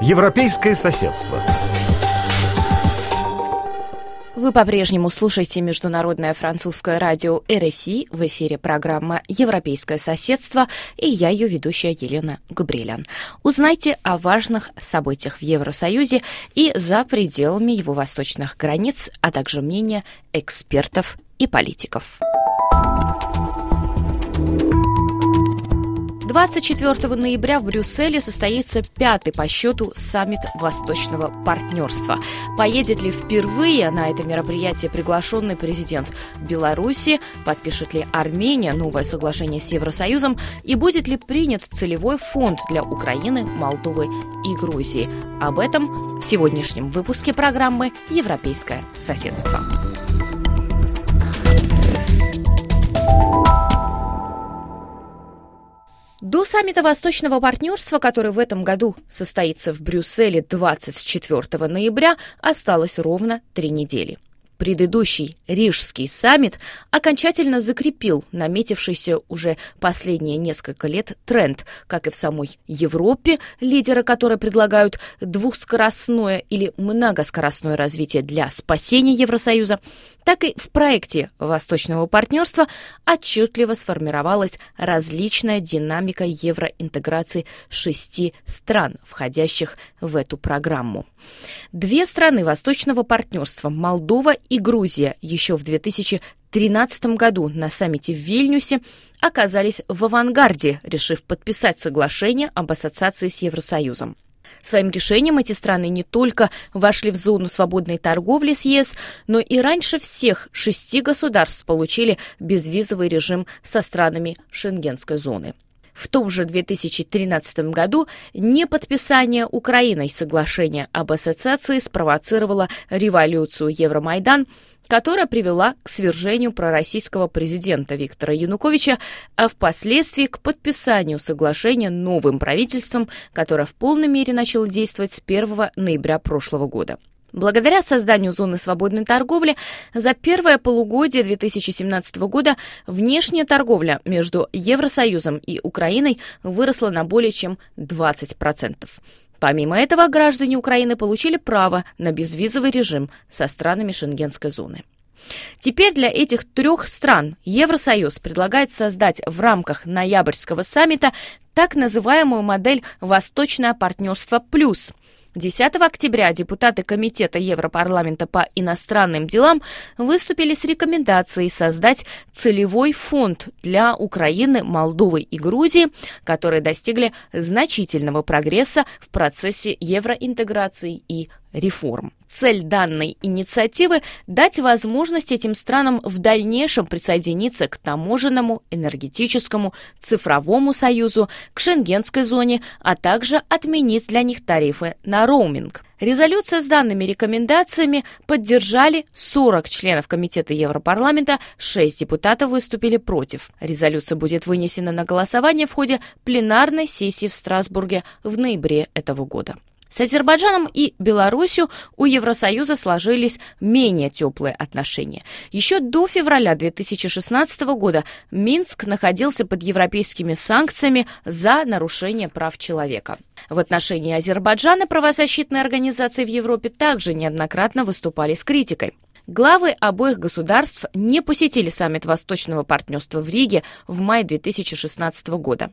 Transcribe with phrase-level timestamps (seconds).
[0.00, 1.38] Европейское соседство.
[4.34, 8.08] Вы по-прежнему слушаете Международное французское радио РФИ.
[8.10, 13.04] В эфире программа «Европейское соседство» и я, ее ведущая Елена Габриэлян.
[13.42, 16.22] Узнайте о важных событиях в Евросоюзе
[16.54, 22.18] и за пределами его восточных границ, а также мнения экспертов и политиков.
[26.30, 32.20] 24 ноября в Брюсселе состоится пятый по счету саммит Восточного партнерства.
[32.56, 39.72] Поедет ли впервые на это мероприятие приглашенный президент Беларуси, подпишет ли Армения новое соглашение с
[39.72, 45.08] Евросоюзом и будет ли принят целевой фонд для Украины, Молдовы и Грузии.
[45.40, 49.64] Об этом в сегодняшнем выпуске программы «Европейское соседство».
[56.40, 63.42] До саммита Восточного партнерства, который в этом году состоится в Брюсселе 24 ноября, осталось ровно
[63.52, 64.16] три недели.
[64.60, 66.58] Предыдущий Рижский саммит
[66.90, 74.36] окончательно закрепил наметившийся уже последние несколько лет тренд, как и в самой Европе, лидеры которые
[74.36, 79.80] предлагают двухскоростное или многоскоростное развитие для спасения Евросоюза,
[80.24, 82.66] так и в проекте Восточного партнерства
[83.10, 91.06] отчетливо сформировалась различная динамика евроинтеграции шести стран, входящих в эту программу.
[91.72, 98.80] Две страны Восточного партнерства– Молдова и Грузия еще в 2013 году на саммите в Вильнюсе
[99.20, 104.16] оказались в авангарде, решив подписать соглашение об ассоциации с Евросоюзом.
[104.60, 109.58] Своим решением эти страны не только вошли в зону свободной торговли с ЕС, но и
[109.58, 115.54] раньше всех шести государств получили безвизовый режим со странами Шенгенской зоны.
[115.92, 124.46] В том же 2013 году неподписание Украиной соглашения об ассоциации спровоцировало революцию Евромайдан,
[124.88, 128.98] которая привела к свержению пророссийского президента Виктора Януковича,
[129.36, 135.70] а впоследствии к подписанию соглашения новым правительством, которое в полной мере начало действовать с 1
[135.76, 136.98] ноября прошлого года.
[137.32, 139.56] Благодаря созданию зоны свободной торговли
[139.94, 147.58] за первое полугодие 2017 года внешняя торговля между Евросоюзом и Украиной выросла на более чем
[147.76, 148.76] 20%.
[149.38, 154.84] Помимо этого, граждане Украины получили право на безвизовый режим со странами Шенгенской зоны.
[155.58, 161.12] Теперь для этих трех стран Евросоюз предлагает создать в рамках ноябрьского саммита
[161.54, 164.92] так называемую модель «Восточное партнерство плюс»,
[165.34, 169.62] 10 октября депутаты Комитета Европарламента по иностранным делам
[169.96, 175.88] выступили с рекомендацией создать целевой фонд для Украины, Молдовы и Грузии,
[176.24, 182.12] которые достигли значительного прогресса в процессе евроинтеграции и реформ.
[182.30, 191.28] Цель данной инициативы– дать возможность этим странам в дальнейшем присоединиться к таможенному, энергетическому, цифровому союзу,
[191.54, 195.84] к шенгенской зоне, а также отменить для них тарифы на роуминг.
[195.98, 203.50] Резолюция с данными рекомендациями поддержали 40 членов Комитета Европарламента, 6 депутатов выступили против.
[203.60, 209.56] Резолюция будет вынесена на голосование в ходе пленарной сессии в Страсбурге в ноябре этого года.
[209.90, 215.24] С Азербайджаном и Беларусью у Евросоюза сложились менее теплые отношения.
[215.50, 223.18] Еще до февраля 2016 года Минск находился под европейскими санкциями за нарушение прав человека.
[223.48, 228.94] В отношении Азербайджана правозащитные организации в Европе также неоднократно выступали с критикой.
[229.30, 235.70] Главы обоих государств не посетили саммит Восточного партнерства в Риге в мае 2016 года.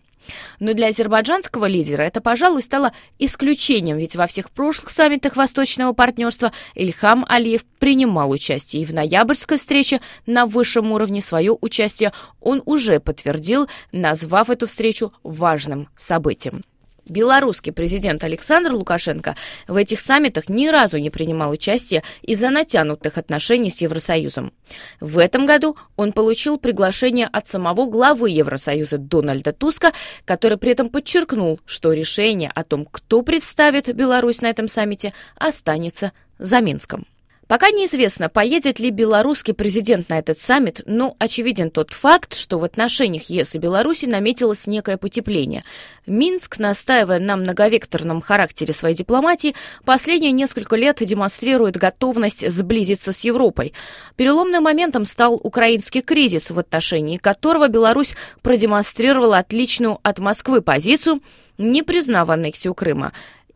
[0.59, 6.51] Но для азербайджанского лидера это, пожалуй, стало исключением, ведь во всех прошлых саммитах Восточного партнерства
[6.75, 13.00] Ильхам Алиев принимал участие, и в ноябрьской встрече на высшем уровне свое участие он уже
[13.00, 16.62] подтвердил, назвав эту встречу важным событием.
[17.09, 19.35] Белорусский президент Александр Лукашенко
[19.67, 24.53] в этих саммитах ни разу не принимал участие из-за натянутых отношений с Евросоюзом.
[24.99, 29.93] В этом году он получил приглашение от самого главы Евросоюза Дональда Туска,
[30.26, 36.11] который при этом подчеркнул, что решение о том, кто представит Беларусь на этом саммите, останется
[36.37, 37.05] за Минском.
[37.47, 42.66] Пока неизвестно, поедет ли белорусский президент на этот саммит, но очевиден тот факт, что в
[42.66, 45.64] отношениях ЕС и Беларуси наметилось некое потепление.
[46.05, 49.55] Минск, настаивая на многовекторном характере своей дипломатии,
[49.85, 53.72] последние несколько лет демонстрирует готовность сблизиться с Европой.
[54.17, 61.22] Переломным моментом стал украинский кризис, в отношении которого Беларусь продемонстрировала отличную от Москвы позицию,
[61.58, 63.14] не признав аннексию Крыма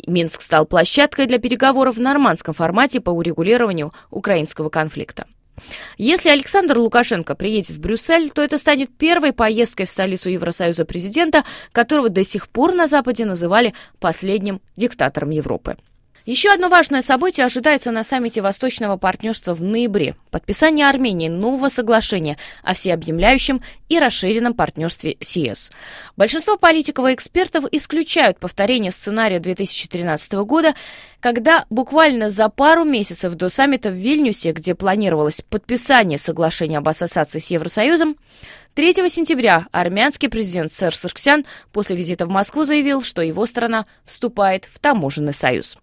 [0.07, 5.25] Минск стал площадкой для переговоров в нормандском формате по урегулированию украинского конфликта.
[5.97, 11.43] Если Александр Лукашенко приедет в Брюссель, то это станет первой поездкой в столицу Евросоюза президента,
[11.71, 15.77] которого до сих пор на Западе называли последним диктатором Европы.
[16.25, 22.37] Еще одно важное событие ожидается на саммите Восточного партнерства в ноябре– подписание Армении нового соглашения
[22.61, 25.71] о всеобъемляющем и расширенном партнерстве с ЕС.
[26.17, 30.75] Большинство политиков и экспертов исключают повторение сценария 2013 года,
[31.21, 37.39] когда буквально за пару месяцев до саммита в Вильнюсе, где планировалось подписание соглашения об ассоциации
[37.39, 38.15] с Евросоюзом,
[38.75, 44.65] 3 сентября армянский президент Серж Сарксян после визита в Москву заявил, что его страна вступает
[44.65, 45.77] в таможенный союз.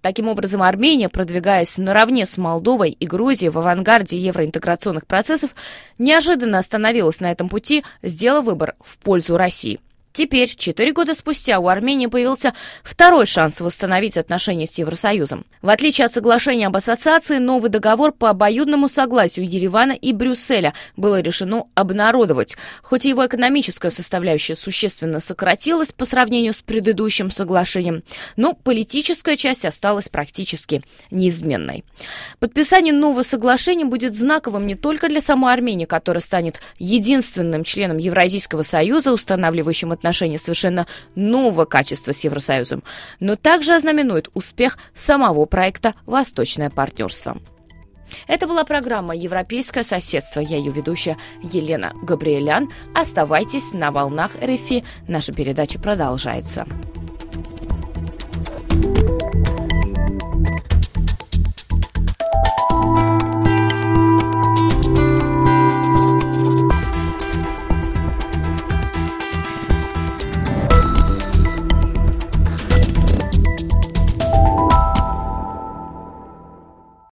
[0.00, 5.54] Таким образом, Армения, продвигаясь наравне с Молдовой и Грузией в авангарде евроинтеграционных процессов,
[5.98, 9.80] неожиданно остановилась на этом пути, сделав выбор в пользу России.
[10.18, 15.46] Теперь, четыре года спустя, у Армении появился второй шанс восстановить отношения с Евросоюзом.
[15.62, 21.20] В отличие от соглашения об ассоциации, новый договор по обоюдному согласию Еревана и Брюсселя было
[21.20, 22.56] решено обнародовать.
[22.82, 28.02] Хоть его экономическая составляющая существенно сократилась по сравнению с предыдущим соглашением,
[28.34, 30.82] но политическая часть осталась практически
[31.12, 31.84] неизменной.
[32.40, 38.62] Подписание нового соглашения будет знаковым не только для самой Армении, которая станет единственным членом Евразийского
[38.62, 42.82] союза, устанавливающим отношения отношения совершенно нового качества с Евросоюзом,
[43.20, 47.38] но также ознаменует успех самого проекта «Восточное партнерство».
[48.26, 50.40] Это была программа «Европейское соседство».
[50.40, 52.70] Я ее ведущая Елена Габриэлян.
[52.94, 54.82] Оставайтесь на волнах РФИ.
[55.06, 56.66] Наша передача продолжается.